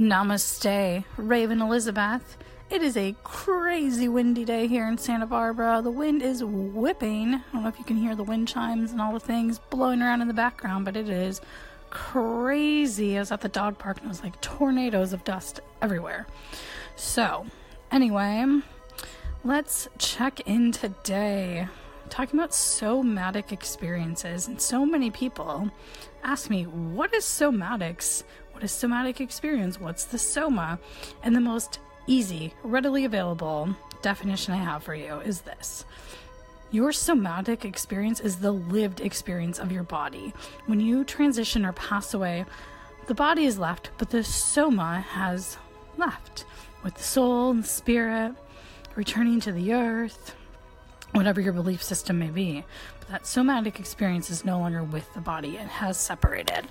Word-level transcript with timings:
Namaste, 0.00 1.04
Raven 1.18 1.60
Elizabeth. 1.60 2.38
It 2.70 2.80
is 2.80 2.96
a 2.96 3.14
crazy 3.22 4.08
windy 4.08 4.46
day 4.46 4.66
here 4.66 4.88
in 4.88 4.96
Santa 4.96 5.26
Barbara. 5.26 5.82
The 5.84 5.90
wind 5.90 6.22
is 6.22 6.42
whipping. 6.42 7.34
I 7.34 7.42
don't 7.52 7.64
know 7.64 7.68
if 7.68 7.78
you 7.78 7.84
can 7.84 7.98
hear 7.98 8.16
the 8.16 8.24
wind 8.24 8.48
chimes 8.48 8.92
and 8.92 9.00
all 9.02 9.12
the 9.12 9.20
things 9.20 9.58
blowing 9.58 10.00
around 10.00 10.22
in 10.22 10.28
the 10.28 10.32
background, 10.32 10.86
but 10.86 10.96
it 10.96 11.10
is 11.10 11.42
crazy. 11.90 13.18
I 13.18 13.20
was 13.20 13.30
at 13.30 13.42
the 13.42 13.50
dog 13.50 13.76
park 13.76 13.98
and 13.98 14.06
it 14.06 14.08
was 14.08 14.22
like 14.22 14.40
tornadoes 14.40 15.12
of 15.12 15.22
dust 15.22 15.60
everywhere. 15.82 16.26
So, 16.96 17.44
anyway, 17.92 18.46
let's 19.44 19.86
check 19.98 20.40
in 20.48 20.72
today. 20.72 21.68
Talking 22.08 22.40
about 22.40 22.54
somatic 22.54 23.52
experiences, 23.52 24.48
and 24.48 24.60
so 24.60 24.84
many 24.86 25.10
people 25.10 25.70
ask 26.24 26.48
me, 26.48 26.64
What 26.64 27.14
is 27.14 27.24
somatics? 27.24 28.24
What 28.60 28.66
is 28.66 28.72
somatic 28.72 29.22
experience? 29.22 29.80
What's 29.80 30.04
the 30.04 30.18
soma? 30.18 30.78
And 31.22 31.34
the 31.34 31.40
most 31.40 31.78
easy, 32.06 32.52
readily 32.62 33.06
available 33.06 33.74
definition 34.02 34.52
I 34.52 34.58
have 34.58 34.82
for 34.82 34.94
you 34.94 35.20
is 35.20 35.40
this. 35.40 35.86
Your 36.70 36.92
somatic 36.92 37.64
experience 37.64 38.20
is 38.20 38.36
the 38.36 38.52
lived 38.52 39.00
experience 39.00 39.58
of 39.58 39.72
your 39.72 39.82
body. 39.82 40.34
When 40.66 40.78
you 40.78 41.04
transition 41.04 41.64
or 41.64 41.72
pass 41.72 42.12
away, 42.12 42.44
the 43.06 43.14
body 43.14 43.46
is 43.46 43.58
left, 43.58 43.92
but 43.96 44.10
the 44.10 44.22
soma 44.22 45.00
has 45.08 45.56
left 45.96 46.44
with 46.84 46.96
the 46.96 47.02
soul 47.02 47.52
and 47.52 47.64
spirit 47.64 48.34
returning 48.94 49.40
to 49.40 49.52
the 49.52 49.72
earth, 49.72 50.34
whatever 51.12 51.40
your 51.40 51.54
belief 51.54 51.82
system 51.82 52.18
may 52.18 52.28
be. 52.28 52.62
But 52.98 53.08
that 53.08 53.26
somatic 53.26 53.80
experience 53.80 54.28
is 54.28 54.44
no 54.44 54.58
longer 54.58 54.82
with 54.84 55.10
the 55.14 55.22
body, 55.22 55.56
it 55.56 55.66
has 55.66 55.96
separated. 55.96 56.68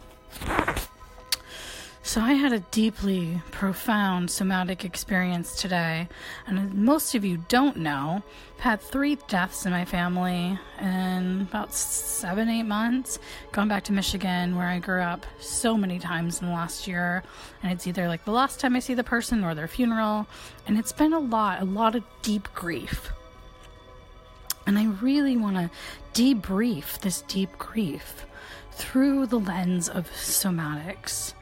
So, 2.01 2.21
I 2.21 2.33
had 2.33 2.53
a 2.53 2.59
deeply 2.59 3.41
profound 3.51 4.31
somatic 4.31 4.83
experience 4.83 5.55
today, 5.61 6.07
and 6.47 6.73
most 6.73 7.13
of 7.13 7.25
you 7.25 7.43
don't 7.49 7.77
know, 7.77 8.23
I've 8.55 8.61
had 8.61 8.81
three 8.81 9.17
deaths 9.27 9.65
in 9.65 9.73
my 9.73 9.85
family 9.85 10.57
in 10.81 11.41
about 11.41 11.73
seven, 11.73 12.49
eight 12.49 12.63
months. 12.63 13.19
Gone 13.51 13.67
back 13.67 13.83
to 13.83 13.93
Michigan, 13.93 14.55
where 14.55 14.67
I 14.67 14.79
grew 14.79 15.01
up, 15.01 15.25
so 15.39 15.77
many 15.77 15.99
times 15.99 16.41
in 16.41 16.47
the 16.47 16.53
last 16.53 16.87
year, 16.87 17.21
and 17.61 17.71
it's 17.71 17.85
either 17.85 18.07
like 18.07 18.25
the 18.25 18.31
last 18.31 18.59
time 18.59 18.75
I 18.75 18.79
see 18.79 18.93
the 18.93 19.03
person 19.03 19.43
or 19.43 19.53
their 19.53 19.67
funeral, 19.67 20.25
and 20.65 20.79
it's 20.79 20.93
been 20.93 21.13
a 21.13 21.19
lot, 21.19 21.61
a 21.61 21.65
lot 21.65 21.95
of 21.95 22.03
deep 22.21 22.47
grief. 22.55 23.11
And 24.65 24.79
I 24.79 24.85
really 24.85 25.35
want 25.35 25.57
to 25.57 25.69
debrief 26.13 26.99
this 27.01 27.21
deep 27.23 27.57
grief 27.59 28.25
through 28.71 29.27
the 29.27 29.39
lens 29.39 29.89
of 29.89 30.09
somatics 30.11 31.33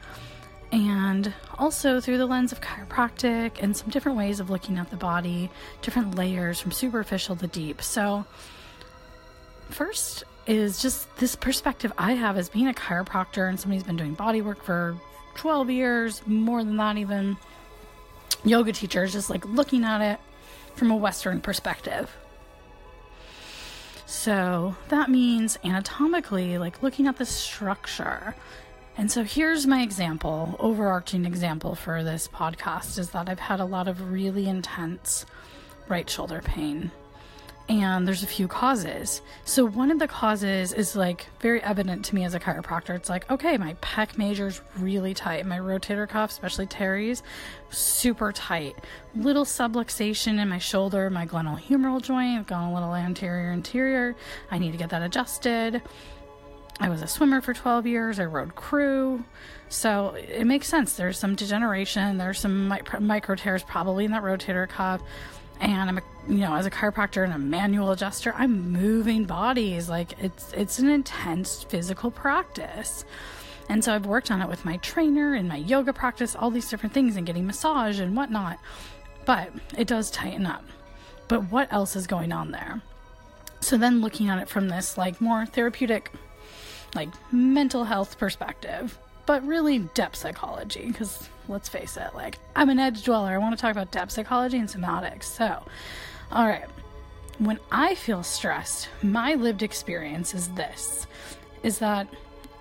and 0.70 1.32
also 1.58 2.00
through 2.00 2.18
the 2.18 2.26
lens 2.26 2.52
of 2.52 2.60
chiropractic 2.60 3.62
and 3.62 3.76
some 3.76 3.88
different 3.90 4.18
ways 4.18 4.40
of 4.40 4.50
looking 4.50 4.78
at 4.78 4.90
the 4.90 4.96
body, 4.96 5.50
different 5.82 6.14
layers 6.14 6.60
from 6.60 6.72
superficial 6.72 7.36
to 7.36 7.46
deep. 7.46 7.80
So, 7.82 8.26
first 9.70 10.24
is 10.46 10.80
just 10.80 11.14
this 11.16 11.36
perspective 11.36 11.92
I 11.98 12.12
have 12.12 12.36
as 12.36 12.48
being 12.48 12.68
a 12.68 12.72
chiropractor 12.72 13.48
and 13.48 13.58
somebody 13.58 13.78
who's 13.78 13.86
been 13.86 13.96
doing 13.96 14.14
body 14.14 14.42
work 14.42 14.62
for 14.62 14.96
12 15.34 15.70
years, 15.70 16.22
more 16.26 16.64
than 16.64 16.76
that, 16.78 16.96
even 16.96 17.36
yoga 18.44 18.72
teachers, 18.72 19.12
just 19.12 19.30
like 19.30 19.44
looking 19.44 19.84
at 19.84 20.00
it 20.00 20.20
from 20.74 20.90
a 20.90 20.96
Western 20.96 21.40
perspective. 21.40 22.14
So 24.06 24.74
that 24.88 25.10
means 25.10 25.58
anatomically, 25.62 26.56
like 26.56 26.82
looking 26.82 27.06
at 27.06 27.18
the 27.18 27.26
structure 27.26 28.34
and 28.98 29.08
so 29.10 29.22
here's 29.22 29.64
my 29.64 29.82
example, 29.82 30.56
overarching 30.58 31.24
example 31.24 31.76
for 31.76 32.02
this 32.02 32.26
podcast 32.26 32.98
is 32.98 33.10
that 33.10 33.28
I've 33.28 33.38
had 33.38 33.60
a 33.60 33.64
lot 33.64 33.86
of 33.86 34.10
really 34.10 34.48
intense 34.48 35.24
right 35.86 36.10
shoulder 36.10 36.42
pain. 36.44 36.90
And 37.68 38.08
there's 38.08 38.24
a 38.24 38.26
few 38.26 38.48
causes. 38.48 39.22
So 39.44 39.64
one 39.64 39.92
of 39.92 40.00
the 40.00 40.08
causes 40.08 40.72
is 40.72 40.96
like 40.96 41.26
very 41.38 41.62
evident 41.62 42.06
to 42.06 42.14
me 42.16 42.24
as 42.24 42.34
a 42.34 42.40
chiropractor. 42.40 42.96
It's 42.96 43.08
like, 43.08 43.30
okay, 43.30 43.56
my 43.56 43.74
pec 43.74 44.18
major's 44.18 44.62
really 44.76 45.14
tight. 45.14 45.46
My 45.46 45.58
rotator 45.58 46.08
cuff, 46.08 46.30
especially 46.30 46.66
teres, 46.66 47.22
super 47.70 48.32
tight. 48.32 48.74
Little 49.14 49.44
subluxation 49.44 50.40
in 50.40 50.48
my 50.48 50.58
shoulder, 50.58 51.08
my 51.08 51.24
glenohumeral 51.24 52.02
joint, 52.02 52.40
I've 52.40 52.46
gone 52.48 52.70
a 52.70 52.74
little 52.74 52.94
anterior 52.96 53.52
interior. 53.52 54.16
I 54.50 54.58
need 54.58 54.72
to 54.72 54.78
get 54.78 54.90
that 54.90 55.02
adjusted 55.02 55.82
I 56.80 56.88
was 56.88 57.02
a 57.02 57.06
swimmer 57.06 57.40
for 57.40 57.52
12 57.52 57.86
years. 57.86 58.20
I 58.20 58.24
rode 58.24 58.54
crew. 58.54 59.24
So 59.68 60.10
it 60.16 60.46
makes 60.46 60.68
sense. 60.68 60.94
There's 60.94 61.18
some 61.18 61.34
degeneration. 61.34 62.18
There's 62.18 62.38
some 62.38 62.68
micro 63.00 63.34
tears 63.34 63.62
probably 63.62 64.04
in 64.04 64.12
that 64.12 64.22
rotator 64.22 64.68
cuff. 64.68 65.02
And 65.60 65.90
I'm, 65.90 65.98
a, 65.98 66.02
you 66.28 66.38
know, 66.38 66.54
as 66.54 66.66
a 66.66 66.70
chiropractor 66.70 67.24
and 67.24 67.32
a 67.32 67.38
manual 67.38 67.90
adjuster, 67.90 68.32
I'm 68.36 68.70
moving 68.72 69.24
bodies. 69.24 69.88
Like 69.88 70.14
it's 70.22 70.52
it's 70.52 70.78
an 70.78 70.88
intense 70.88 71.64
physical 71.64 72.12
practice. 72.12 73.04
And 73.68 73.84
so 73.84 73.94
I've 73.94 74.06
worked 74.06 74.30
on 74.30 74.40
it 74.40 74.48
with 74.48 74.64
my 74.64 74.76
trainer 74.78 75.34
and 75.34 75.48
my 75.48 75.56
yoga 75.56 75.92
practice, 75.92 76.36
all 76.36 76.50
these 76.50 76.70
different 76.70 76.94
things, 76.94 77.16
and 77.16 77.26
getting 77.26 77.46
massage 77.46 77.98
and 77.98 78.16
whatnot. 78.16 78.58
But 79.26 79.50
it 79.76 79.88
does 79.88 80.10
tighten 80.10 80.46
up. 80.46 80.64
But 81.26 81.50
what 81.50 81.70
else 81.72 81.96
is 81.96 82.06
going 82.06 82.32
on 82.32 82.52
there? 82.52 82.80
So 83.60 83.76
then 83.76 84.00
looking 84.00 84.28
at 84.28 84.38
it 84.38 84.48
from 84.48 84.68
this 84.68 84.96
like 84.96 85.20
more 85.20 85.44
therapeutic 85.44 86.12
like 86.94 87.08
mental 87.32 87.84
health 87.84 88.18
perspective, 88.18 88.98
but 89.26 89.46
really 89.46 89.80
depth 89.94 90.16
psychology. 90.16 90.86
Because 90.86 91.28
let's 91.48 91.68
face 91.68 91.96
it, 91.96 92.14
like 92.14 92.38
I'm 92.56 92.70
an 92.70 92.78
edge 92.78 93.04
dweller. 93.04 93.30
I 93.30 93.38
want 93.38 93.56
to 93.56 93.60
talk 93.60 93.72
about 93.72 93.90
depth 93.90 94.12
psychology 94.12 94.58
and 94.58 94.68
somatics. 94.68 95.24
So, 95.24 95.62
all 96.32 96.46
right. 96.46 96.66
When 97.38 97.60
I 97.70 97.94
feel 97.94 98.24
stressed, 98.24 98.88
my 99.00 99.34
lived 99.34 99.62
experience 99.62 100.34
is 100.34 100.48
this 100.50 101.06
is 101.62 101.78
that 101.78 102.08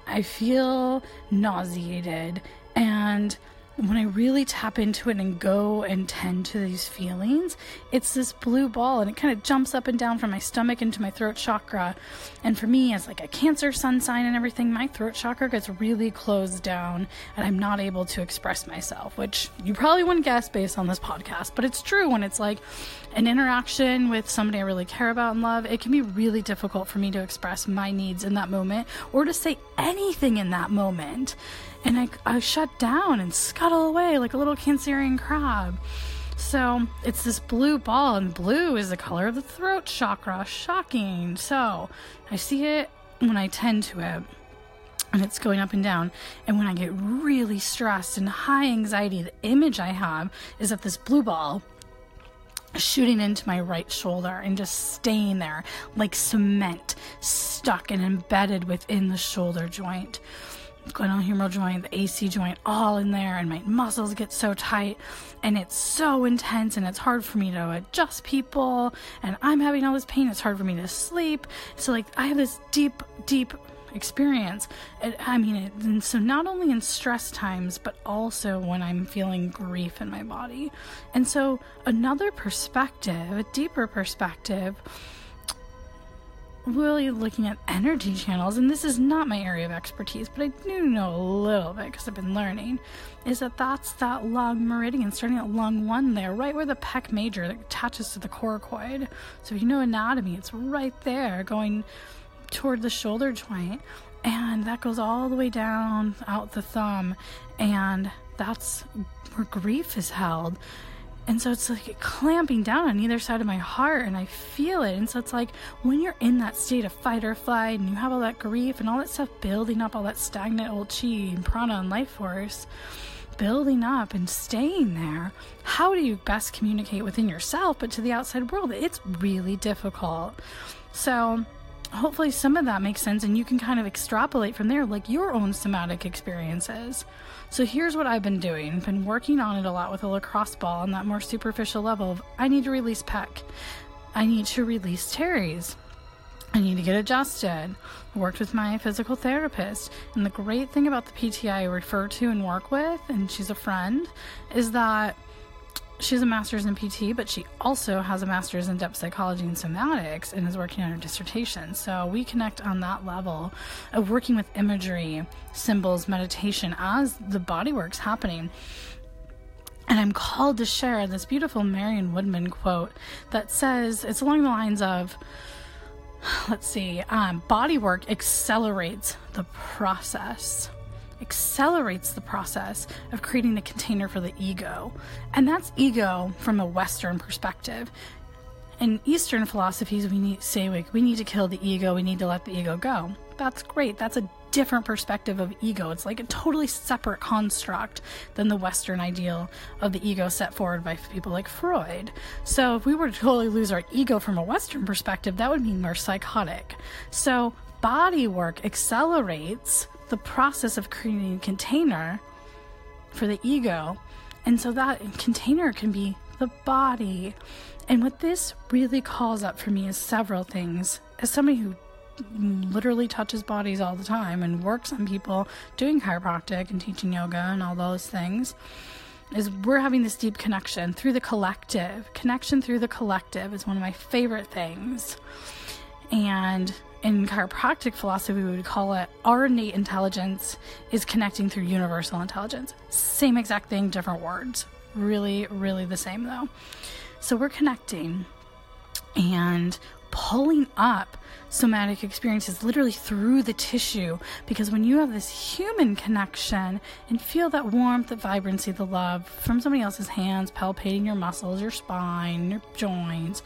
I 0.06 0.22
feel 0.22 1.04
nauseated 1.32 2.42
and 2.76 3.36
when 3.78 3.96
I 3.96 4.04
really 4.04 4.44
tap 4.44 4.80
into 4.80 5.12
it 5.12 5.18
and 5.18 5.40
go 5.40 5.84
and 5.84 6.10
tend 6.10 6.48
to 6.48 6.60
these 6.60 6.88
feelings, 6.88 7.56
it's 7.92 8.16
this 8.16 8.34
blue 8.34 8.70
ball 8.70 9.02
and 9.02 9.10
it 9.10 9.16
kind 9.16 9.32
of 9.32 9.44
jumps 9.44 9.76
up 9.76 9.88
and 9.88 10.00
down 10.00 10.18
from 10.18 10.32
my 10.32 10.40
stomach 10.40 10.82
into 10.82 11.00
my 11.00 11.12
throat 11.12 11.36
chakra. 11.36 11.96
And 12.44 12.58
for 12.58 12.66
me, 12.66 12.94
as 12.96 13.08
like 13.08 13.24
a 13.24 13.28
Cancer 13.28 13.72
sun 13.72 14.02
sign 14.02 14.26
and 14.26 14.36
everything, 14.36 14.74
my 14.74 14.88
throat 14.88 15.14
chakra 15.14 15.48
gets 15.48 15.70
really 15.70 16.10
closed 16.10 16.64
down 16.64 17.08
and 17.36 17.46
I'm 17.46 17.60
not 17.60 17.80
able 17.80 18.06
to 18.06 18.22
express 18.24 18.66
myself, 18.66 19.16
which 19.16 19.50
you 19.64 19.76
probably 19.76 20.04
wouldn't 20.04 20.26
guess 20.26 20.50
based 20.50 20.80
on 20.80 20.88
this 20.88 21.00
podcast, 21.00 21.52
but 21.54 21.64
it's 21.64 21.84
true 21.84 22.10
when 22.10 22.24
it's 22.24 22.40
like 22.40 22.58
an 23.14 23.28
interaction 23.28 24.10
with 24.10 24.28
somebody 24.28 24.58
I 24.58 24.62
really 24.62 24.86
care 24.86 25.12
about 25.12 25.34
and 25.34 25.44
love. 25.44 25.68
It 25.68 25.82
can 25.82 25.92
be 25.92 26.02
really 26.02 26.42
difficult 26.42 26.88
for 26.88 26.98
me 26.98 27.12
to 27.12 27.22
express 27.22 27.68
my 27.68 27.92
needs 27.92 28.24
in 28.24 28.34
that 28.34 28.50
moment 28.50 28.88
or 29.14 29.24
to 29.24 29.34
say 29.34 29.60
anything 29.78 30.38
in 30.38 30.50
that 30.50 30.72
moment 30.72 31.36
and 31.88 31.98
I, 31.98 32.10
I 32.26 32.40
shut 32.40 32.78
down 32.78 33.22
and 33.22 33.34
scuttle 33.34 33.88
away 33.88 34.20
like 34.20 34.34
a 34.34 34.38
little 34.38 34.58
Cancerian 34.58 35.18
crab. 35.18 35.80
So 36.36 36.86
it's 37.04 37.24
this 37.24 37.40
blue 37.40 37.80
ball, 37.80 38.18
and 38.18 38.34
blue 38.34 38.76
is 38.76 38.90
the 38.90 38.98
color 38.98 39.28
of 39.28 39.36
the 39.36 39.42
throat 39.42 39.86
chakra. 39.86 40.44
Shocking. 40.46 41.38
So 41.38 41.90
I 42.30 42.36
see 42.36 42.66
it 42.66 42.90
when 43.20 43.38
I 43.38 43.48
tend 43.48 43.84
to 43.84 44.02
it, 44.02 44.24
and 45.14 45.24
it's 45.24 45.40
going 45.40 45.60
up 45.60 45.72
and 45.72 45.82
down. 45.82 46.12
And 46.46 46.58
when 46.58 46.68
I 46.68 46.74
get 46.74 46.92
really 46.94 47.58
stressed 47.58 48.18
and 48.18 48.28
high 48.28 48.66
anxiety, 48.66 49.22
the 49.22 49.34
image 49.44 49.80
I 49.80 49.88
have 49.88 50.30
is 50.60 50.74
of 50.74 50.82
this 50.82 50.98
blue 50.98 51.24
ball 51.24 51.64
shooting 52.76 53.22
into 53.22 53.48
my 53.48 53.62
right 53.62 53.90
shoulder 53.90 54.42
and 54.44 54.58
just 54.58 54.94
staying 54.94 55.40
there 55.40 55.64
like 55.96 56.14
cement, 56.14 56.96
stuck 57.22 57.92
and 57.92 58.04
embedded 58.04 58.66
within 58.66 59.08
the 59.08 59.18
shoulder 59.18 59.70
joint 59.70 60.20
glenohumeral 60.94 61.50
joint, 61.50 61.84
the 61.84 62.00
AC 62.00 62.30
joint, 62.30 62.58
all 62.66 62.98
in 62.98 63.12
there, 63.12 63.38
and 63.38 63.50
my 63.50 63.62
muscles 63.66 64.14
get 64.14 64.32
so 64.32 64.54
tight, 64.54 64.98
and 65.44 65.58
it's 65.58 65.76
so 65.76 66.26
intense, 66.26 66.78
and 66.78 66.86
it's 66.86 66.98
hard 66.98 67.24
for 67.24 67.38
me 67.38 67.52
to 67.52 67.72
adjust 67.72 68.24
people, 68.24 68.94
and 69.24 69.38
I'm 69.42 69.60
having 69.60 69.84
all 69.84 69.94
this 69.94 70.06
pain. 70.06 70.28
It's 70.28 70.40
hard 70.40 70.58
for 70.58 70.64
me 70.64 70.76
to 70.76 70.88
sleep. 70.88 71.48
So, 71.76 71.92
like, 71.92 72.06
I 72.18 72.28
have 72.28 72.38
this 72.38 72.60
deep, 72.72 73.04
deep 73.26 73.54
experience. 73.94 74.68
I 75.20 75.38
mean, 75.38 75.56
it, 75.56 75.74
and 75.84 76.04
so 76.04 76.20
not 76.20 76.48
only 76.48 76.72
in 76.72 76.82
stress 76.82 77.32
times, 77.32 77.78
but 77.78 77.98
also 78.06 78.60
when 78.60 78.82
I'm 78.82 79.06
feeling 79.06 79.50
grief 79.50 80.02
in 80.02 80.10
my 80.10 80.24
body. 80.24 80.72
And 81.14 81.28
so, 81.28 81.60
another 81.86 82.32
perspective, 82.32 83.32
a 83.32 83.44
deeper 83.54 83.88
perspective, 83.88 84.76
really 86.68 87.12
looking 87.12 87.48
at 87.48 87.58
energy 87.68 88.14
channels, 88.14 88.58
and 88.58 88.70
this 88.70 88.84
is 88.84 89.00
not 89.00 89.28
my 89.28 89.40
area 89.40 89.66
of 89.66 89.72
expertise, 89.72 90.30
but 90.30 90.44
I 90.44 90.48
do 90.48 90.86
know 90.86 91.16
a 91.16 91.18
little 91.18 91.74
bit 91.74 91.86
because 91.92 92.08
I've 92.08 92.14
been 92.14 92.34
learning, 92.34 92.80
is 93.26 93.40
that 93.40 93.58
that's 93.58 93.94
that 93.94 94.26
lung 94.26 94.68
meridian 94.68 95.12
starting 95.12 95.38
at 95.38 95.50
lung 95.50 95.88
one 95.88 96.14
there, 96.14 96.34
right 96.34 96.54
where 96.54 96.66
the 96.66 96.76
pec 96.76 97.12
major 97.12 97.48
that 97.48 97.60
attaches 97.60 98.12
to 98.14 98.20
the 98.20 98.30
coracoid. 98.30 99.08
So 99.44 99.56
if 99.56 99.62
you 99.62 99.68
know 99.68 99.80
anatomy, 99.80 100.36
it's 100.36 100.54
right 100.54 100.94
there 101.02 101.44
going 101.44 101.84
toward 102.52 102.82
the 102.82 102.90
shoulder 102.90 103.32
joint, 103.32 103.82
and 104.24 104.66
that 104.66 104.82
goes 104.82 105.00
all 105.00 105.30
the 105.30 105.36
way 105.36 105.50
down 105.50 106.16
out 106.28 106.52
the 106.52 106.62
thumb, 106.62 107.16
and 107.60 108.12
that's 108.36 108.82
where 109.36 109.46
grief 109.46 109.98
is 109.98 110.10
held. 110.10 110.58
And 111.28 111.42
so 111.42 111.52
it's 111.52 111.70
like 111.70 112.00
clamping 112.00 112.64
down 112.64 112.88
on 112.88 113.00
either 113.00 113.20
side 113.20 113.42
of 113.42 113.48
my 113.48 113.58
heart, 113.58 114.06
and 114.06 114.16
I 114.16 114.26
feel 114.26 114.82
it. 114.82 114.96
And 114.96 115.10
so 115.10 115.20
it's 115.20 115.34
like 115.34 115.50
when 115.84 116.02
you're 116.02 116.16
in 116.22 116.38
that 116.40 116.56
state 116.56 116.86
of 116.86 116.94
fight 116.94 117.26
or 117.26 117.36
flight, 117.36 117.80
and 117.80 117.90
you 117.90 117.96
have 117.96 118.14
all 118.14 118.22
that 118.22 118.40
grief 118.40 118.80
and 118.80 118.90
all 118.90 119.00
that 119.00 119.10
stuff 119.10 119.30
building 119.42 119.82
up, 119.82 119.96
all 119.96 120.04
that 120.04 120.18
stagnant 120.18 120.72
old 120.72 120.90
chi 120.90 121.08
and 121.08 121.44
prana 121.44 121.76
and 121.76 121.90
life 121.90 122.10
force 122.10 122.66
building 123.38 123.84
up 123.84 124.14
and 124.14 124.30
staying 124.30 124.96
there, 124.96 125.32
how 125.64 125.94
do 125.94 126.02
you 126.02 126.16
best 126.26 126.54
communicate 126.54 127.04
within 127.04 127.30
yourself 127.30 127.78
but 127.80 127.92
to 127.92 128.02
the 128.02 128.12
outside 128.12 128.52
world? 128.52 128.72
It's 128.72 129.00
really 129.06 129.56
difficult. 129.56 130.34
So, 130.92 131.46
hopefully, 131.92 132.32
some 132.32 132.58
of 132.58 132.66
that 132.66 132.82
makes 132.82 133.02
sense 133.02 133.24
and 133.24 133.38
you 133.38 133.46
can 133.46 133.60
kind 133.60 133.80
of 133.80 133.86
extrapolate 133.86 134.56
from 134.56 134.68
there, 134.68 134.86
like 134.86 135.10
your 135.10 135.34
own 135.34 135.54
somatic 135.54 136.06
experiences. 136.06 137.06
So, 137.50 137.66
here's 137.66 137.96
what 137.96 138.08
I've 138.08 138.22
been 138.22 138.40
doing 138.40 138.74
I've 138.74 138.86
been 138.86 139.06
working 139.06 139.40
on 139.40 139.58
it 139.58 139.66
a 139.66 139.72
lot 139.72 139.92
with 139.92 140.04
a 140.04 140.08
lacrosse 140.08 140.56
ball 140.56 140.82
on 140.82 140.92
that 140.92 141.06
more 141.06 141.22
superficial 141.22 141.82
level 141.82 142.12
of 142.12 142.22
I 142.38 142.48
need 142.48 142.64
to 142.66 142.72
release 142.72 143.04
pec, 143.04 143.42
I 144.16 144.26
need 144.26 144.46
to 144.48 144.66
release 144.66 145.12
teres. 145.12 145.76
I 146.54 146.60
need 146.60 146.78
to 146.78 146.82
get 146.82 146.96
adjusted. 146.96 147.76
Worked 148.16 148.40
with 148.40 148.54
my 148.54 148.78
physical 148.78 149.16
therapist. 149.16 149.92
And 150.16 150.26
the 150.26 150.32
great 150.32 150.72
thing 150.72 150.88
about 150.88 151.06
the 151.06 151.12
PT 151.32 151.46
I 151.46 151.66
refer 151.66 152.08
to 152.08 152.30
and 152.30 152.44
work 152.44 152.72
with, 152.72 153.02
and 153.10 153.30
she's 153.30 153.50
a 153.50 153.56
friend, 153.56 154.08
is 154.56 154.72
that 154.72 155.16
she's 156.00 156.22
a 156.22 156.26
master's 156.26 156.66
in 156.66 156.76
PT, 156.76 157.16
but 157.16 157.30
she 157.30 157.46
also 157.60 158.02
has 158.02 158.22
a 158.22 158.26
master's 158.26 158.68
in 158.68 158.78
depth 158.78 158.96
psychology 158.96 159.44
and 159.44 159.56
somatics 159.56 160.34
and 160.34 160.48
is 160.48 160.58
working 160.58 160.84
on 160.84 160.92
her 160.92 160.98
dissertation. 160.98 161.74
So 161.74 162.06
we 162.06 162.24
connect 162.24 162.62
on 162.62 162.80
that 162.82 163.06
level 163.06 163.52
of 163.94 164.10
working 164.10 164.36
with 164.36 164.46
imagery, 164.56 165.26
symbols, 165.54 166.08
meditation 166.08 166.76
as 166.78 167.18
the 167.30 167.40
body 167.40 167.72
work's 167.72 168.00
happening. 168.00 168.50
And 169.88 170.00
I'm 170.00 170.12
called 170.12 170.58
to 170.58 170.66
share 170.66 171.08
this 171.08 171.26
beautiful 171.26 171.64
Marion 171.64 172.14
Woodman 172.14 172.50
quote 172.50 172.92
that 173.32 173.50
says 173.50 174.04
it's 174.04 174.22
along 174.22 174.44
the 174.44 174.50
lines 174.50 174.82
of, 174.82 175.18
let's 176.50 176.68
see, 176.68 177.02
um, 177.10 177.42
body 177.48 177.78
work 177.78 178.10
accelerates 178.12 179.16
the 179.34 179.44
process. 179.44 180.70
Accelerates 181.22 182.12
the 182.12 182.22
process 182.22 182.88
of 183.12 183.22
creating 183.22 183.58
a 183.58 183.62
container 183.62 184.08
for 184.08 184.20
the 184.20 184.34
ego. 184.40 184.92
And 185.34 185.48
that's 185.48 185.72
ego 185.76 186.34
from 186.40 186.60
a 186.60 186.66
Western 186.66 187.20
perspective. 187.20 187.92
In 188.80 189.00
Eastern 189.06 189.46
philosophies, 189.46 190.08
we 190.08 190.20
need 190.20 190.44
say 190.44 190.70
like 190.70 190.94
we 190.94 191.02
need 191.02 191.18
to 191.18 191.24
kill 191.24 191.48
the 191.48 191.60
ego, 191.68 191.96
we 191.96 192.04
need 192.04 192.20
to 192.20 192.28
let 192.28 192.46
the 192.46 192.56
ego 192.56 192.78
go. 192.78 193.12
That's 193.38 193.64
great. 193.64 193.98
That's 193.98 194.18
a 194.18 194.30
different 194.52 194.86
perspective 194.86 195.40
of 195.40 195.54
ego. 195.62 195.92
It's 195.92 196.06
like 196.06 196.20
a 196.20 196.24
totally 196.24 196.68
separate 196.68 197.20
construct 197.20 198.02
than 198.36 198.48
the 198.48 198.56
Western 198.56 199.00
ideal 199.00 199.50
of 199.82 199.94
the 199.94 200.08
ego 200.08 200.30
set 200.30 200.54
forward 200.54 200.84
by 200.84 200.96
people 201.14 201.32
like 201.32 201.48
Freud. 201.48 202.12
So, 202.44 202.76
if 202.76 202.86
we 202.86 202.96
were 202.96 203.12
to 203.12 203.20
totally 203.20 203.50
lose 203.50 203.72
our 203.72 203.84
ego 203.92 204.20
from 204.20 204.38
a 204.38 204.44
Western 204.44 204.86
perspective, 204.86 205.38
that 205.38 205.50
would 205.50 205.62
mean 205.62 205.84
we're 205.84 205.96
psychotic. 205.96 206.76
So, 207.12 207.54
body 207.88 208.28
work 208.28 208.66
accelerates 208.66 209.88
the 210.10 210.18
process 210.18 210.78
of 210.78 210.90
creating 210.90 211.36
a 211.36 211.40
container 211.40 212.20
for 213.12 213.28
the 213.28 213.40
ego. 213.44 213.96
And 214.46 214.60
so, 214.60 214.74
that 214.74 215.00
container 215.18 215.72
can 215.72 215.94
be 215.94 216.18
the 216.38 216.48
body. 216.66 217.34
And 217.88 218.04
what 218.04 218.20
this 218.20 218.56
really 218.72 219.00
calls 219.00 219.42
up 219.42 219.58
for 219.58 219.72
me 219.72 219.88
is 219.88 219.96
several 219.96 220.44
things. 220.44 221.00
As 221.20 221.30
somebody 221.30 221.60
who 221.60 221.76
literally 222.74 223.08
touches 223.08 223.42
bodies 223.42 223.80
all 223.80 223.96
the 223.96 224.04
time 224.04 224.44
and 224.44 224.62
works 224.62 224.92
on 224.92 225.08
people 225.08 225.48
doing 225.78 226.02
chiropractic 226.02 226.70
and 226.70 226.82
teaching 226.82 227.14
yoga 227.14 227.38
and 227.38 227.64
all 227.64 227.76
those 227.76 228.06
things 228.06 228.54
is 229.34 229.50
we're 229.50 229.80
having 229.80 230.04
this 230.04 230.18
deep 230.18 230.38
connection 230.38 230.92
through 230.92 231.14
the 231.14 231.22
collective. 231.22 232.14
Connection 232.14 232.62
through 232.62 232.80
the 232.80 232.90
collective 232.90 233.54
is 233.54 233.66
one 233.66 233.78
of 233.78 233.82
my 233.82 233.94
favorite 233.94 234.48
things. 234.48 235.16
And 236.12 236.74
in 237.04 237.28
chiropractic 237.28 237.94
philosophy, 237.94 238.42
we 238.42 238.52
would 238.52 238.66
call 238.66 238.94
it 238.94 239.10
our 239.26 239.46
innate 239.46 239.76
intelligence 239.76 240.58
is 240.92 241.06
connecting 241.06 241.50
through 241.50 241.64
universal 241.64 242.22
intelligence. 242.22 242.74
Same 242.90 243.38
exact 243.38 243.70
thing, 243.70 243.90
different 243.90 244.22
words. 244.22 244.66
Really, 244.96 245.48
really 245.50 245.86
the 245.86 245.98
same 245.98 246.24
though. 246.24 246.50
So 247.20 247.36
we're 247.36 247.50
connecting 247.50 248.26
and 249.16 249.78
pulling 250.12 250.68
up 250.78 251.18
somatic 251.50 252.04
experiences 252.04 252.64
literally 252.64 252.92
through 252.92 253.44
the 253.44 253.54
tissue 253.54 254.18
because 254.48 254.72
when 254.72 254.84
you 254.84 254.98
have 254.98 255.14
this 255.14 255.30
human 255.30 255.96
connection 255.96 256.82
and 257.10 257.22
feel 257.22 257.50
that 257.50 257.66
warmth, 257.68 258.08
that 258.08 258.20
vibrancy, 258.20 258.72
the 258.72 258.86
love 258.86 259.28
from 259.28 259.62
somebody 259.62 259.82
else's 259.82 260.08
hands 260.08 260.52
palpating 260.52 261.06
your 261.06 261.16
muscles, 261.16 261.62
your 261.62 261.72
spine, 261.72 262.52
your 262.52 262.62
joints, 262.76 263.44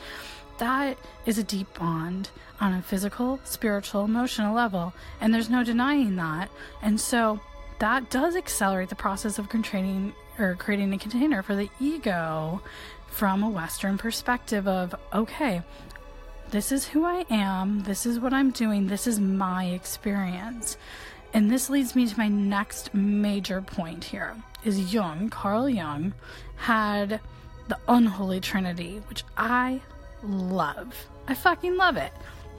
that 0.58 0.98
is 1.26 1.38
a 1.38 1.44
deep 1.44 1.78
bond 1.78 2.30
on 2.60 2.74
a 2.74 2.82
physical, 2.82 3.40
spiritual, 3.44 4.06
emotional 4.06 4.54
level. 4.54 4.94
And 5.20 5.34
there's 5.34 5.50
no 5.50 5.64
denying 5.64 6.16
that. 6.18 6.50
And 6.82 7.00
so 7.00 7.40
that 7.80 8.10
does 8.10 8.36
accelerate 8.36 8.90
the 8.90 8.96
process 8.96 9.40
of 9.40 9.50
training 9.50 10.14
or 10.38 10.56
creating 10.56 10.94
a 10.94 10.98
container 10.98 11.42
for 11.42 11.56
the 11.56 11.70
ego 11.80 12.62
from 13.08 13.44
a 13.44 13.50
Western 13.50 13.98
perspective 13.98 14.68
of, 14.68 14.96
okay, 15.14 15.62
this 16.52 16.72
is 16.72 16.88
who 16.88 17.06
I 17.06 17.26
am, 17.30 17.84
this 17.84 18.06
is 18.06 18.20
what 18.20 18.34
I'm 18.34 18.52
doing, 18.52 18.88
this 18.88 19.08
is 19.08 19.20
my 19.20 19.66
experience. 19.66 20.78
And 21.34 21.50
this 21.50 21.70
leads 21.70 21.96
me 21.96 22.08
to 22.08 22.18
my 22.18 22.28
next 22.28 22.94
major 22.94 23.62
point 23.62 24.04
here 24.04 24.36
is 24.64 24.94
Jung, 24.94 25.30
Carl 25.30 25.70
Jung, 25.70 26.14
had 26.56 27.20
the 27.68 27.80
unholy 27.88 28.40
trinity, 28.40 29.02
which 29.08 29.24
I 29.38 29.82
love. 30.24 31.08
I 31.28 31.34
fucking 31.34 31.78
love 31.78 31.98
it. 31.98 32.12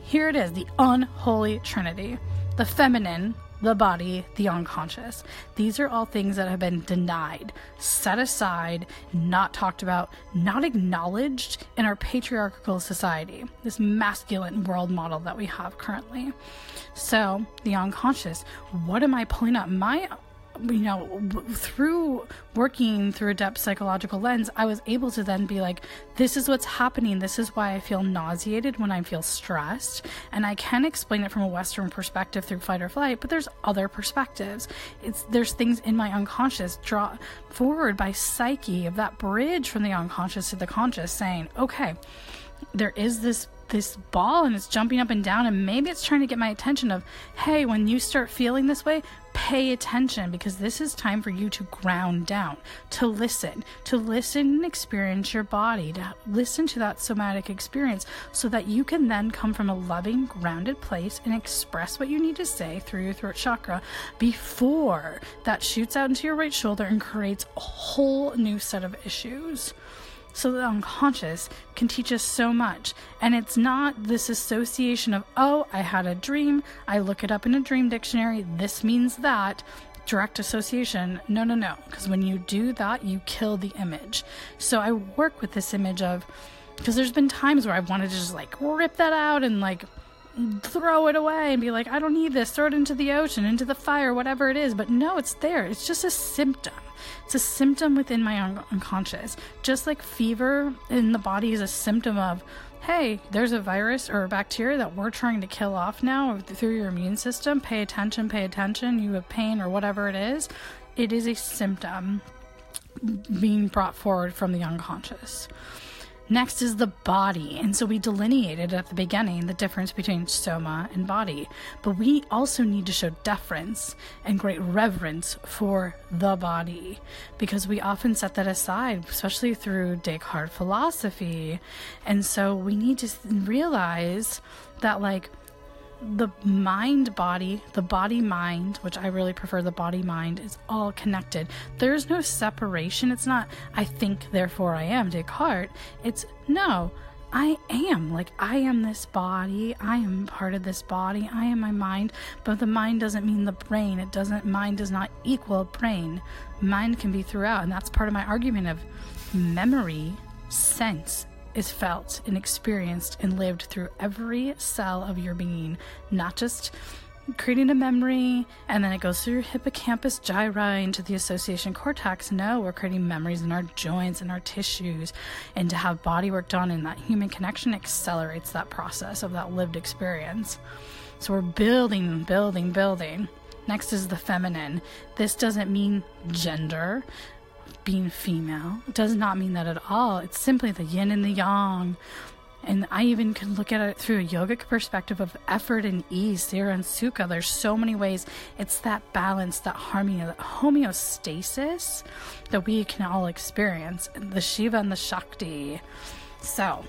Here 0.03 0.29
it 0.29 0.37
is, 0.37 0.53
the 0.53 0.67
unholy 0.79 1.61
trinity. 1.61 2.19
The 2.57 2.65
feminine, 2.65 3.35
the 3.63 3.75
body, 3.75 4.27
the 4.35 4.49
unconscious. 4.49 5.23
These 5.55 5.79
are 5.79 5.89
all 5.89 6.05
things 6.05 6.37
that 6.37 6.49
have 6.49 6.59
been 6.59 6.83
denied, 6.83 7.53
set 7.79 8.19
aside, 8.19 8.87
not 9.13 9.55
talked 9.55 9.83
about, 9.83 10.11
not 10.35 10.65
acknowledged 10.65 11.65
in 11.77 11.87
our 11.87 11.97
patriarchal 11.97 12.81
society, 12.81 13.45
this 13.63 13.79
masculine 13.79 14.65
world 14.65 14.91
model 14.91 15.21
that 15.21 15.37
we 15.37 15.47
have 15.47 15.79
currently. 15.79 16.33
So, 16.95 17.47
the 17.63 17.77
unconscious, 17.77 18.45
what 18.85 19.03
am 19.03 19.15
I 19.15 19.25
pulling 19.25 19.57
up? 19.57 19.69
My 19.69 20.09
you 20.65 20.79
know, 20.79 21.23
through 21.51 22.27
working 22.55 23.13
through 23.13 23.31
a 23.31 23.35
depth 23.35 23.59
psychological 23.59 24.21
lens, 24.21 24.51
I 24.57 24.67
was 24.67 24.81
able 24.87 25.11
to 25.13 25.25
then 25.25 25.47
be 25.47 25.61
like, 25.61 25.83
this 26.17 26.37
is 26.37 26.49
what's 26.49 26.65
happening. 26.65 27.19
This 27.19 27.39
is 27.39 27.55
why 27.57 27.75
I 27.75 27.81
feel 27.81 28.03
nauseated 28.03 28.79
when 28.79 28.91
I 28.91 29.03
feel 29.03 29.23
stressed. 29.23 30.07
And 30.31 30.47
I 30.47 30.55
can 30.55 30.85
explain 30.85 31.23
it 31.23 31.31
from 31.31 31.43
a 31.43 31.49
Western 31.49 31.91
perspective 31.91 32.45
through 32.45 32.61
fight 32.61 32.83
or 32.83 32.89
flight, 32.89 33.21
but 33.21 33.31
there's 33.31 33.49
other 33.65 33.89
perspectives. 33.89 34.69
It's 35.03 35.25
there's 35.25 35.53
things 35.53 35.81
in 35.81 35.97
my 35.97 36.13
unconscious 36.13 36.79
draw 36.85 37.17
forward 37.51 37.97
by 37.97 38.13
psyche 38.13 38.87
of 38.87 38.97
that 38.97 39.19
bridge 39.19 39.71
from 39.71 39.83
the 39.83 39.93
unconscious 39.93 40.51
to 40.51 40.57
the 40.57 40.67
conscious 40.67 41.13
saying, 41.13 41.49
okay, 41.59 41.95
there 42.75 42.93
is 42.97 43.21
this 43.21 43.49
this 43.73 43.97
ball 44.11 44.45
and 44.45 44.55
it's 44.55 44.69
jumping 44.69 45.01
up 45.01 45.09
and 45.09 45.25
down 45.25 45.47
and 45.47 45.65
maybe 45.65 45.89
it's 45.89 46.05
trying 46.05 46.21
to 46.21 46.27
get 46.27 46.39
my 46.39 46.51
attention 46.51 46.91
of 46.91 47.03
hey 47.35 47.65
when 47.65 47.89
you 47.89 47.99
start 47.99 48.29
feeling 48.29 48.67
this 48.67 48.85
way 48.85 49.03
pay 49.33 49.73
attention 49.73 50.31
because 50.31 50.59
this 50.59 50.79
is 50.79 50.95
time 50.95 51.23
for 51.23 51.31
you 51.31 51.49
to 51.49 51.63
ground 51.65 52.27
down 52.27 52.55
to 52.91 53.07
listen 53.07 53.65
to 53.83 53.97
listen 53.97 54.57
and 54.57 54.65
experience 54.67 55.33
your 55.33 55.43
body 55.43 55.91
to 55.91 56.15
listen 56.27 56.67
to 56.67 56.79
that 56.79 57.01
somatic 57.01 57.49
experience 57.49 58.05
so 58.31 58.47
that 58.47 58.69
you 58.69 58.85
can 58.85 59.09
then 59.09 59.31
come 59.31 59.55
from 59.55 59.71
a 59.71 59.75
loving 59.75 60.27
grounded 60.27 60.79
place 60.83 61.23
and 61.25 61.35
express 61.35 61.99
what 61.99 62.11
you 62.11 62.21
need 62.21 62.37
to 62.37 62.45
say 62.45 62.79
through 62.85 63.03
your 63.03 63.15
throat 63.15 63.35
chakra 63.35 63.81
before 64.19 65.19
that 65.45 65.63
shoots 65.63 65.97
out 65.97 66.11
into 66.11 66.27
your 66.27 66.37
right 66.37 66.53
shoulder 66.53 66.85
and 66.85 67.01
creates 67.01 67.47
a 67.57 67.61
whole 67.61 68.35
new 68.37 68.59
set 68.59 68.85
of 68.85 68.95
issues 69.07 69.73
so 70.33 70.53
the 70.53 70.65
unconscious 70.65 71.49
can 71.75 71.89
teach 71.89 72.13
us 72.13 72.23
so 72.23 72.53
much. 72.53 72.95
And 73.21 73.35
it's 73.35 73.57
not 73.57 74.05
this 74.05 74.29
association 74.29 75.15
of, 75.15 75.25
oh, 75.37 75.67
I 75.73 75.81
had 75.81 76.07
a 76.07 76.15
dream, 76.15 76.63
I 76.87 76.99
look 76.99 77.23
it 77.25 77.31
up 77.31 77.47
in 77.47 77.55
a 77.55 77.61
dream 77.61 77.89
dictionary, 77.89 78.45
this 78.57 78.83
means 78.83 79.17
that. 79.19 79.63
Direct 80.05 80.41
association. 80.41 81.21
No, 81.29 81.45
no, 81.45 81.55
no. 81.55 81.77
Because 81.87 82.09
when 82.09 82.23
you 82.23 82.39
do 82.39 82.73
that, 82.73 83.05
you 83.05 83.21
kill 83.25 83.57
the 83.57 83.73
image. 83.79 84.25
So 84.59 84.81
I 84.81 84.91
work 84.91 85.41
with 85.41 85.53
this 85.53 85.73
image 85.75 86.03
of, 86.03 86.27
because 86.77 86.97
there's 86.97 87.13
been 87.13 87.29
times 87.29 87.67
where 87.67 87.77
I've 87.77 87.89
wanted 87.89 88.11
to 88.11 88.17
just 88.17 88.35
like 88.35 88.57
rip 88.61 88.97
that 88.97 89.13
out 89.13 89.45
and 89.45 89.61
like 89.61 89.85
throw 90.63 91.09
it 91.09 91.17
away 91.17 91.53
and 91.53 91.61
be 91.61 91.71
like, 91.71 91.89
I 91.89 91.99
don't 91.99 92.15
need 92.15 92.33
this, 92.33 92.51
throw 92.51 92.67
it 92.67 92.75
into 92.75 92.95
the 92.95 93.13
ocean, 93.13 93.45
into 93.45 93.65
the 93.65 93.75
fire, 93.75 94.15
whatever 94.15 94.51
it 94.51 94.57
is. 94.57 94.75
But 94.75 94.91
no, 94.91 95.19
it's 95.19 95.35
there. 95.35 95.67
It's 95.67 95.87
just 95.87 96.05
a 96.05 96.11
symptom. 96.11 96.75
It's 97.25 97.35
a 97.35 97.39
symptom 97.39 97.95
within 97.97 98.23
my 98.23 98.41
un- 98.41 98.65
unconscious. 98.71 99.37
Just 99.63 99.87
like 99.87 100.03
fever 100.03 100.73
in 100.91 101.13
the 101.13 101.19
body 101.19 101.53
is 101.53 101.61
a 101.61 101.67
symptom 101.67 102.19
of, 102.19 102.43
hey, 102.83 103.21
there's 103.31 103.53
a 103.53 103.61
virus 103.61 104.09
or 104.11 104.25
a 104.25 104.29
bacteria 104.29 104.79
that 104.79 104.97
we're 104.97 105.11
trying 105.11 105.41
to 105.41 105.47
kill 105.47 105.75
off 105.75 106.03
now 106.03 106.39
through 106.39 106.77
your 106.77 106.89
immune 106.89 107.17
system. 107.17 107.61
Pay 107.61 107.83
attention, 107.83 108.29
pay 108.29 108.45
attention. 108.45 109.03
You 109.03 109.13
have 109.13 109.29
pain 109.29 109.61
or 109.61 109.69
whatever 109.69 110.09
it 110.09 110.17
is. 110.17 110.49
it 110.97 111.13
is 111.13 111.27
a 111.27 111.35
symptom 111.35 112.21
being 113.41 113.69
brought 113.69 113.95
forward 113.95 114.35
from 114.35 114.53
the 114.53 114.63
unconscious. 114.63 115.49
Next 116.29 116.63
is 116.63 116.77
the 116.77 116.87
body. 116.87 117.59
And 117.59 117.77
so 117.77 117.85
we 117.85 117.99
delineated 117.99 118.73
at 118.73 118.89
the 118.89 118.95
beginning 118.95 119.47
the 119.47 119.55
difference 119.55 119.93
between 119.93 120.27
soma 120.27 120.89
and 120.95 121.07
body. 121.07 121.49
But 121.83 121.99
we 121.99 122.25
also 122.31 122.63
need 122.63 122.87
to 122.87 122.93
show 122.93 123.11
deference 123.23 123.95
and 124.25 124.39
great 124.39 124.61
reverence 124.61 125.37
for 125.45 125.97
the 126.11 126.37
body 126.37 127.01
because 127.39 127.69
we 127.69 127.81
often 127.81 128.15
set 128.15 128.35
that 128.35 128.47
aside, 128.47 129.05
especially 129.09 129.55
through 129.55 129.97
Descartes 129.97 130.53
philosophy. 130.53 131.61
And 132.07 132.25
so 132.25 132.55
we 132.55 132.77
need 132.77 132.99
to 132.99 133.11
realize 133.29 134.41
that, 134.81 135.01
like, 135.01 135.31
the 136.17 136.29
mind 136.45 137.15
body, 137.15 137.63
the 137.73 137.83
body 137.83 138.21
mind, 138.21 138.79
which 138.79 138.99
I 138.99 139.07
really 139.07 139.33
prefer 139.33 139.63
the 139.63 139.71
body 139.71 140.03
mind, 140.03 140.41
is 140.41 140.59
all 140.69 140.93
connected. 140.93 141.49
There's 141.79 142.09
no 142.11 142.21
separation. 142.21 143.13
It's 143.13 143.27
not, 143.27 143.49
I 143.75 143.85
think, 143.85 144.31
therefore 144.33 144.75
I 144.75 144.85
am 144.85 145.11
Descartes. 145.11 145.71
It's 146.03 146.27
no, 146.49 146.91
I 147.33 147.57
am. 147.71 148.13
Like, 148.13 148.33
I 148.39 148.57
am 148.57 148.83
this 148.83 149.07
body. 149.07 149.75
I 149.81 149.97
am 149.97 150.27
part 150.27 150.55
of 150.55 150.65
this 150.65 150.83
body. 150.83 151.31
I 151.33 151.47
am 151.47 151.61
my 151.61 151.71
mind. 151.71 152.13
But 152.45 152.59
the 152.59 152.67
mind 152.67 153.01
doesn't 153.01 153.25
mean 153.25 153.45
the 153.45 153.53
brain. 153.53 153.99
It 153.99 154.13
doesn't, 154.13 154.45
mind 154.45 154.79
does 154.79 154.91
not 154.91 155.11
equal 155.25 155.65
brain. 155.65 156.21
Mind 156.61 156.99
can 156.99 157.11
be 157.11 157.23
throughout. 157.23 157.63
And 157.63 157.73
that's 157.73 157.89
part 157.89 158.09
of 158.09 158.13
my 158.13 158.25
argument 158.25 158.67
of 158.67 158.81
memory, 159.33 160.13
sense, 160.51 161.27
is 161.55 161.71
felt 161.71 162.21
and 162.27 162.37
experienced 162.37 163.19
and 163.21 163.39
lived 163.39 163.63
through 163.63 163.89
every 164.01 164.55
cell 164.59 165.03
of 165.03 165.19
your 165.19 165.35
being, 165.35 165.79
not 166.11 166.37
just 166.37 166.73
creating 167.37 167.71
a 167.71 167.75
memory 167.75 168.45
and 168.69 168.83
then 168.83 168.93
it 168.93 169.01
goes 169.01 169.23
through 169.23 169.35
your 169.35 169.43
hippocampus 169.43 170.19
gyri 170.19 170.83
into 170.83 171.03
the 171.03 171.15
association 171.15 171.73
cortex. 171.73 172.33
No, 172.33 172.61
we're 172.61 172.73
creating 172.73 173.07
memories 173.07 173.43
in 173.43 173.53
our 173.53 173.63
joints 173.63 174.21
and 174.21 174.31
our 174.31 174.41
tissues, 174.41 175.13
and 175.55 175.71
to 175.71 175.77
have 175.77 176.03
body 176.03 176.31
work 176.31 176.49
done 176.49 176.71
and 176.71 176.85
that 176.85 176.99
human 176.99 177.29
connection 177.29 177.75
accelerates 177.75 178.53
that 178.53 178.71
process 178.71 179.23
of 179.23 179.33
that 179.33 179.53
lived 179.53 179.77
experience. 179.77 180.59
So 181.21 181.35
we're 181.35 181.43
building, 181.43 182.25
building, 182.25 182.73
building. 182.73 183.29
Next 183.69 183.93
is 183.93 184.09
the 184.09 184.17
feminine. 184.17 184.83
This 185.15 185.37
doesn't 185.37 185.71
mean 185.71 186.03
gender 186.33 187.05
being 187.85 188.11
female. 188.11 188.81
Does 188.93 189.15
not 189.15 189.39
mean 189.39 189.53
that 189.55 189.67
at 189.67 189.83
all. 189.89 190.19
It's 190.19 190.39
simply 190.39 190.71
the 190.71 190.85
yin 190.85 191.11
and 191.11 191.25
the 191.25 191.31
yang. 191.31 191.97
And 192.65 192.87
I 192.93 193.05
even 193.05 193.35
can 193.35 193.55
look 193.55 193.73
at 193.73 193.81
it 193.81 193.99
through 193.99 194.21
a 194.21 194.25
yogic 194.25 194.69
perspective 194.69 195.21
of 195.21 195.37
effort 195.49 195.85
and 195.85 196.05
ease, 196.11 196.47
sthira 196.47 196.73
and 196.73 196.85
Sukha. 196.85 197.29
There's 197.29 197.49
so 197.49 197.77
many 197.77 197.97
ways. 197.97 198.25
It's 198.57 198.79
that 198.81 199.13
balance, 199.13 199.59
that 199.61 199.75
harmony, 199.75 200.19
that 200.19 200.39
homeostasis 200.39 202.05
that 202.51 202.65
we 202.65 202.85
can 202.85 203.05
all 203.05 203.27
experience. 203.27 204.09
The 204.15 204.41
Shiva 204.41 204.79
and 204.79 204.93
the 204.93 204.97
Shakti. 204.97 205.81
So, 206.41 206.85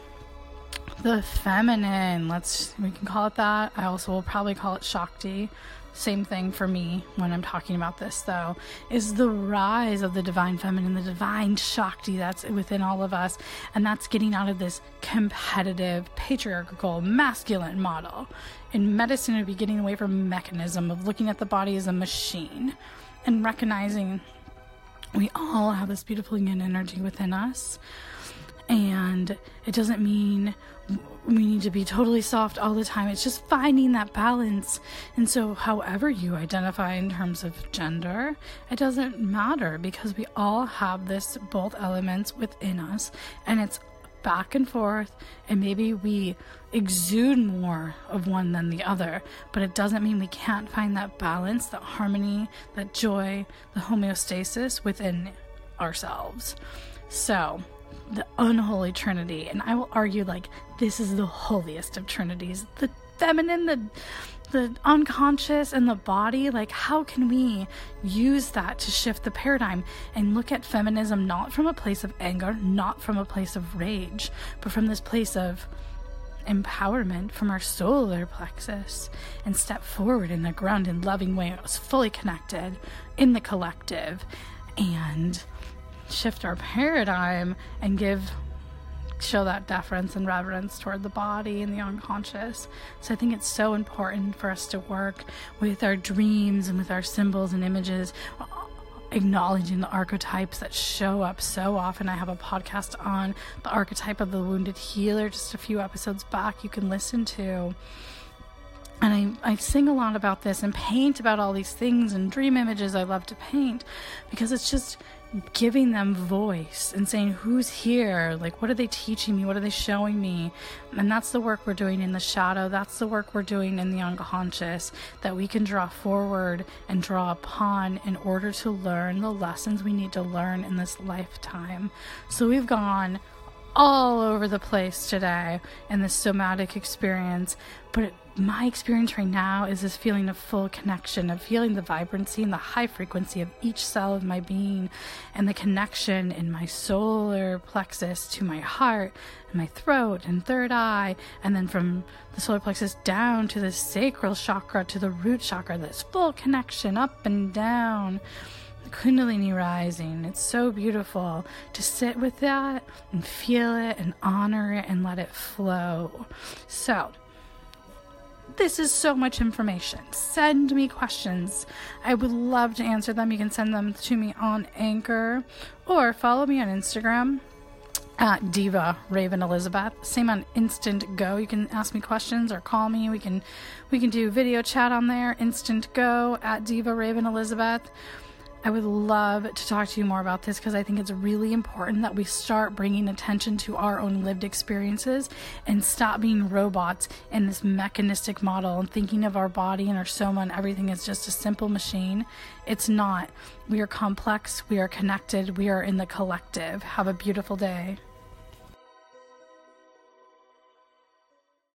the 1.01 1.23
feminine, 1.23 2.27
let's 2.27 2.75
we 2.79 2.91
can 2.91 3.07
call 3.07 3.25
it 3.27 3.35
that. 3.35 3.71
I 3.75 3.85
also 3.85 4.11
will 4.11 4.21
probably 4.21 4.53
call 4.53 4.75
it 4.75 4.83
Shakti 4.83 5.49
same 5.93 6.25
thing 6.25 6.51
for 6.51 6.67
me 6.67 7.05
when 7.17 7.31
I'm 7.31 7.43
talking 7.43 7.75
about 7.75 7.97
this, 7.97 8.21
though, 8.21 8.55
is 8.89 9.13
the 9.13 9.29
rise 9.29 10.01
of 10.01 10.13
the 10.13 10.23
divine 10.23 10.57
feminine, 10.57 10.95
the 10.95 11.01
divine 11.01 11.55
Shakti 11.55 12.17
that's 12.17 12.43
within 12.45 12.81
all 12.81 13.03
of 13.03 13.13
us. 13.13 13.37
And 13.75 13.85
that's 13.85 14.07
getting 14.07 14.33
out 14.33 14.49
of 14.49 14.59
this 14.59 14.81
competitive, 15.01 16.13
patriarchal, 16.15 17.01
masculine 17.01 17.79
model. 17.79 18.27
In 18.71 18.95
medicine, 18.95 19.35
it'd 19.35 19.45
be 19.45 19.53
getting 19.53 19.79
away 19.79 19.95
from 19.95 20.27
mechanism 20.27 20.89
of 20.89 21.05
looking 21.05 21.29
at 21.29 21.37
the 21.37 21.45
body 21.45 21.75
as 21.77 21.85
a 21.87 21.93
machine 21.93 22.75
and 23.25 23.45
recognizing 23.45 24.19
we 25.13 25.29
all 25.35 25.71
have 25.71 25.87
this 25.87 26.03
beautiful 26.03 26.37
yin 26.37 26.59
energy 26.59 26.99
within 26.99 27.33
us. 27.33 27.77
And 28.73 29.37
it 29.65 29.75
doesn't 29.75 30.01
mean 30.01 30.55
we 31.25 31.45
need 31.45 31.61
to 31.61 31.71
be 31.71 31.85
totally 31.85 32.21
soft 32.21 32.57
all 32.57 32.73
the 32.73 32.83
time. 32.83 33.07
It's 33.07 33.23
just 33.23 33.45
finding 33.47 33.93
that 33.93 34.13
balance. 34.13 34.79
And 35.15 35.29
so, 35.29 35.53
however 35.53 36.09
you 36.09 36.35
identify 36.35 36.95
in 36.95 37.09
terms 37.09 37.43
of 37.43 37.71
gender, 37.71 38.35
it 38.69 38.77
doesn't 38.77 39.19
matter 39.19 39.77
because 39.77 40.17
we 40.17 40.25
all 40.35 40.65
have 40.65 41.07
this 41.07 41.37
both 41.49 41.75
elements 41.79 42.35
within 42.35 42.79
us, 42.79 43.11
and 43.45 43.59
it's 43.59 43.79
back 44.23 44.55
and 44.55 44.67
forth. 44.67 45.15
And 45.47 45.59
maybe 45.59 45.93
we 45.93 46.35
exude 46.71 47.37
more 47.37 47.95
of 48.09 48.27
one 48.27 48.51
than 48.51 48.69
the 48.69 48.83
other, 48.83 49.21
but 49.51 49.63
it 49.63 49.75
doesn't 49.75 50.03
mean 50.03 50.19
we 50.19 50.27
can't 50.27 50.69
find 50.69 50.97
that 50.97 51.19
balance, 51.19 51.67
that 51.67 51.81
harmony, 51.83 52.49
that 52.75 52.93
joy, 52.93 53.45
the 53.75 53.81
homeostasis 53.81 54.83
within 54.83 55.29
ourselves. 55.79 56.55
So, 57.09 57.61
the 58.11 58.25
unholy 58.37 58.91
trinity 58.91 59.47
and 59.47 59.61
i 59.65 59.73
will 59.73 59.89
argue 59.91 60.23
like 60.23 60.49
this 60.79 60.99
is 60.99 61.15
the 61.15 61.25
holiest 61.25 61.97
of 61.97 62.05
trinities. 62.07 62.65
The 62.75 62.89
feminine 63.17 63.65
the 63.65 63.79
the 64.51 64.75
unconscious 64.85 65.73
and 65.73 65.87
the 65.87 65.95
body 65.95 66.49
like 66.49 66.69
how 66.69 67.03
can 67.03 67.27
we 67.27 67.67
use 68.03 68.51
that 68.51 68.77
to 68.79 68.91
shift 68.91 69.23
the 69.23 69.31
paradigm 69.31 69.83
and 70.13 70.35
look 70.35 70.51
at 70.51 70.63
feminism 70.63 71.25
not 71.25 71.51
from 71.51 71.65
a 71.65 71.73
place 71.73 72.03
of 72.03 72.13
anger 72.19 72.53
not 72.61 73.01
from 73.01 73.17
a 73.17 73.25
place 73.25 73.55
of 73.55 73.75
rage 73.75 74.29
but 74.61 74.71
from 74.71 74.87
this 74.87 74.99
place 74.99 75.35
of 75.35 75.65
empowerment 76.45 77.31
from 77.31 77.49
our 77.49 77.59
solar 77.59 78.25
plexus 78.25 79.09
and 79.45 79.55
step 79.55 79.83
forward 79.83 80.29
in 80.29 80.43
the 80.43 80.51
grounded 80.51 81.05
loving 81.05 81.35
way 81.35 81.57
was 81.61 81.77
fully 81.77 82.09
connected 82.09 82.75
in 83.17 83.33
the 83.33 83.41
collective. 83.41 84.25
And 84.77 85.41
shift 86.09 86.45
our 86.45 86.55
paradigm 86.55 87.55
and 87.81 87.97
give 87.97 88.31
show 89.19 89.45
that 89.45 89.67
deference 89.67 90.15
and 90.15 90.27
reverence 90.27 90.77
toward 90.77 91.01
the 91.01 91.09
body 91.09 91.61
and 91.61 91.73
the 91.73 91.81
unconscious. 91.81 92.67
So 93.01 93.13
I 93.13 93.17
think 93.17 93.33
it's 93.33 93.47
so 93.47 93.73
important 93.73 94.35
for 94.35 94.49
us 94.49 94.67
to 94.67 94.79
work 94.79 95.23
with 95.59 95.83
our 95.83 95.95
dreams 95.95 96.67
and 96.67 96.77
with 96.77 96.91
our 96.91 97.01
symbols 97.01 97.53
and 97.53 97.63
images, 97.63 98.13
acknowledging 99.11 99.79
the 99.79 99.89
archetypes 99.89 100.59
that 100.59 100.73
show 100.73 101.21
up 101.21 101.39
so 101.39 101.77
often. 101.77 102.09
I 102.09 102.15
have 102.15 102.29
a 102.29 102.35
podcast 102.35 102.95
on 103.05 103.35
the 103.63 103.69
archetype 103.69 104.19
of 104.19 104.31
the 104.31 104.41
wounded 104.41 104.77
healer 104.77 105.29
just 105.29 105.53
a 105.53 105.57
few 105.57 105.79
episodes 105.79 106.23
back 106.25 106.63
you 106.63 106.69
can 106.69 106.89
listen 106.89 107.25
to. 107.25 107.75
And 109.03 109.37
I, 109.43 109.51
I 109.51 109.55
sing 109.57 109.89
a 109.89 109.93
lot 109.93 110.15
about 110.15 110.43
this 110.43 110.63
and 110.63 110.73
paint 110.73 111.19
about 111.19 111.37
all 111.37 111.51
these 111.51 111.73
things 111.73 112.13
and 112.13 112.31
dream 112.31 112.55
images 112.55 112.95
I 112.95 113.03
love 113.03 113.25
to 113.25 113.35
paint 113.35 113.83
because 114.29 114.53
it's 114.53 114.71
just 114.71 114.97
giving 115.51 115.91
them 115.91 116.15
voice 116.15 116.93
and 116.95 117.05
saying 117.09 117.33
who's 117.33 117.67
here? 117.67 118.37
Like 118.39 118.61
what 118.61 118.71
are 118.71 118.75
they 118.75 118.87
teaching 118.87 119.35
me? 119.35 119.43
What 119.43 119.57
are 119.57 119.59
they 119.59 119.69
showing 119.69 120.21
me? 120.21 120.53
And 120.97 121.11
that's 121.11 121.33
the 121.33 121.41
work 121.41 121.67
we're 121.67 121.73
doing 121.73 122.01
in 122.01 122.13
the 122.13 122.19
shadow. 122.21 122.69
That's 122.69 122.97
the 122.97 123.07
work 123.07 123.33
we're 123.33 123.43
doing 123.43 123.77
in 123.77 123.91
the 123.91 123.99
unconscious 123.99 124.93
that 125.19 125.35
we 125.35 125.49
can 125.49 125.65
draw 125.65 125.89
forward 125.89 126.63
and 126.87 127.03
draw 127.03 127.31
upon 127.31 127.99
in 128.05 128.15
order 128.15 128.53
to 128.53 128.71
learn 128.71 129.19
the 129.19 129.33
lessons 129.33 129.83
we 129.83 129.91
need 129.91 130.13
to 130.13 130.21
learn 130.21 130.63
in 130.63 130.77
this 130.77 130.97
lifetime. 131.01 131.91
So 132.29 132.47
we've 132.47 132.67
gone 132.67 133.19
all 133.75 134.21
over 134.21 134.47
the 134.47 134.59
place 134.59 135.09
today 135.09 135.59
in 135.89 136.01
this 136.01 136.13
somatic 136.13 136.75
experience 136.75 137.57
but 137.93 138.11
my 138.35 138.65
experience 138.65 139.15
right 139.19 139.27
now 139.27 139.65
is 139.65 139.81
this 139.81 139.95
feeling 139.95 140.27
of 140.27 140.35
full 140.35 140.67
connection, 140.67 141.29
of 141.29 141.39
feeling 141.39 141.75
the 141.75 141.83
vibrancy 141.83 142.41
and 142.41 142.51
the 142.51 142.57
high 142.57 142.87
frequency 142.87 143.41
of 143.41 143.49
each 143.61 143.85
cell 143.85 144.15
of 144.15 144.23
my 144.23 144.39
being, 144.39 144.89
and 145.35 145.47
the 145.47 145.53
connection 145.53 146.31
in 146.31 146.51
my 146.51 146.65
solar 146.65 147.59
plexus 147.59 148.27
to 148.29 148.43
my 148.43 148.59
heart, 148.59 149.13
and 149.51 149.61
my 149.61 149.67
throat, 149.67 150.25
and 150.25 150.43
third 150.43 150.71
eye, 150.71 151.15
and 151.43 151.55
then 151.55 151.67
from 151.67 152.03
the 152.33 152.41
solar 152.41 152.59
plexus 152.59 152.95
down 153.03 153.47
to 153.49 153.59
the 153.59 153.71
sacral 153.71 154.33
chakra, 154.33 154.83
to 154.83 154.97
the 154.97 155.11
root 155.11 155.41
chakra, 155.41 155.77
this 155.77 156.01
full 156.01 156.33
connection 156.33 156.97
up 156.97 157.27
and 157.27 157.53
down. 157.53 158.19
Kundalini 158.93 159.55
rising. 159.55 160.23
It's 160.23 160.39
so 160.39 160.71
beautiful 160.71 161.45
to 161.73 161.81
sit 161.81 162.15
with 162.15 162.39
that 162.41 162.83
and 163.11 163.25
feel 163.25 163.75
it 163.75 163.97
and 163.97 164.13
honor 164.21 164.73
it 164.73 164.85
and 164.87 165.03
let 165.03 165.17
it 165.17 165.29
flow. 165.29 166.25
So, 166.67 167.11
this 168.55 168.77
is 168.77 168.91
so 168.91 169.15
much 169.15 169.41
information. 169.41 169.99
Send 170.11 170.73
me 170.73 170.87
questions. 170.87 171.65
I 172.05 172.13
would 172.13 172.31
love 172.31 172.75
to 172.75 172.83
answer 172.83 173.13
them. 173.13 173.31
You 173.31 173.39
can 173.39 173.49
send 173.49 173.73
them 173.73 173.93
to 173.93 174.15
me 174.15 174.35
on 174.39 174.67
Anchor 174.75 175.43
or 175.87 176.13
follow 176.13 176.45
me 176.45 176.61
on 176.61 176.67
Instagram 176.67 177.39
at 178.19 178.51
Diva 178.51 178.95
Raven 179.09 179.41
Elizabeth. 179.41 179.93
Same 180.03 180.29
on 180.29 180.45
Instant 180.53 181.15
Go. 181.15 181.37
You 181.37 181.47
can 181.47 181.67
ask 181.69 181.95
me 181.95 181.99
questions 181.99 182.51
or 182.51 182.61
call 182.61 182.89
me. 182.89 183.09
We 183.09 183.17
can 183.19 183.41
we 183.89 183.99
can 183.99 184.11
do 184.11 184.29
video 184.29 184.61
chat 184.61 184.91
on 184.91 185.07
there. 185.07 185.35
Instant 185.39 185.91
Go 185.93 186.37
at 186.43 186.63
Diva 186.63 186.93
Raven 186.93 187.25
Elizabeth. 187.25 187.89
I 188.65 188.69
would 188.69 188.85
love 188.85 189.53
to 189.53 189.67
talk 189.67 189.89
to 189.89 189.99
you 189.99 190.05
more 190.05 190.21
about 190.21 190.43
this 190.43 190.57
because 190.57 190.73
I 190.73 190.83
think 190.83 190.97
it's 190.97 191.11
really 191.11 191.51
important 191.51 192.01
that 192.03 192.15
we 192.15 192.23
start 192.23 192.77
bringing 192.77 193.09
attention 193.09 193.57
to 193.57 193.75
our 193.75 193.99
own 193.99 194.23
lived 194.23 194.45
experiences 194.45 195.29
and 195.67 195.83
stop 195.83 196.21
being 196.21 196.47
robots 196.47 197.09
in 197.29 197.45
this 197.45 197.61
mechanistic 197.61 198.41
model 198.41 198.79
and 198.79 198.89
thinking 198.89 199.25
of 199.25 199.35
our 199.35 199.49
body 199.49 199.89
and 199.89 199.97
our 199.97 200.05
soma 200.05 200.39
and 200.39 200.51
everything 200.53 200.89
as 200.89 201.05
just 201.05 201.27
a 201.27 201.31
simple 201.31 201.67
machine. 201.67 202.25
It's 202.65 202.87
not. 202.87 203.29
We 203.67 203.81
are 203.81 203.87
complex, 203.87 204.63
we 204.69 204.79
are 204.79 204.87
connected, 204.87 205.57
we 205.57 205.67
are 205.67 205.83
in 205.83 205.97
the 205.97 206.05
collective. 206.05 206.83
Have 206.83 207.07
a 207.07 207.13
beautiful 207.13 207.57
day. 207.57 207.97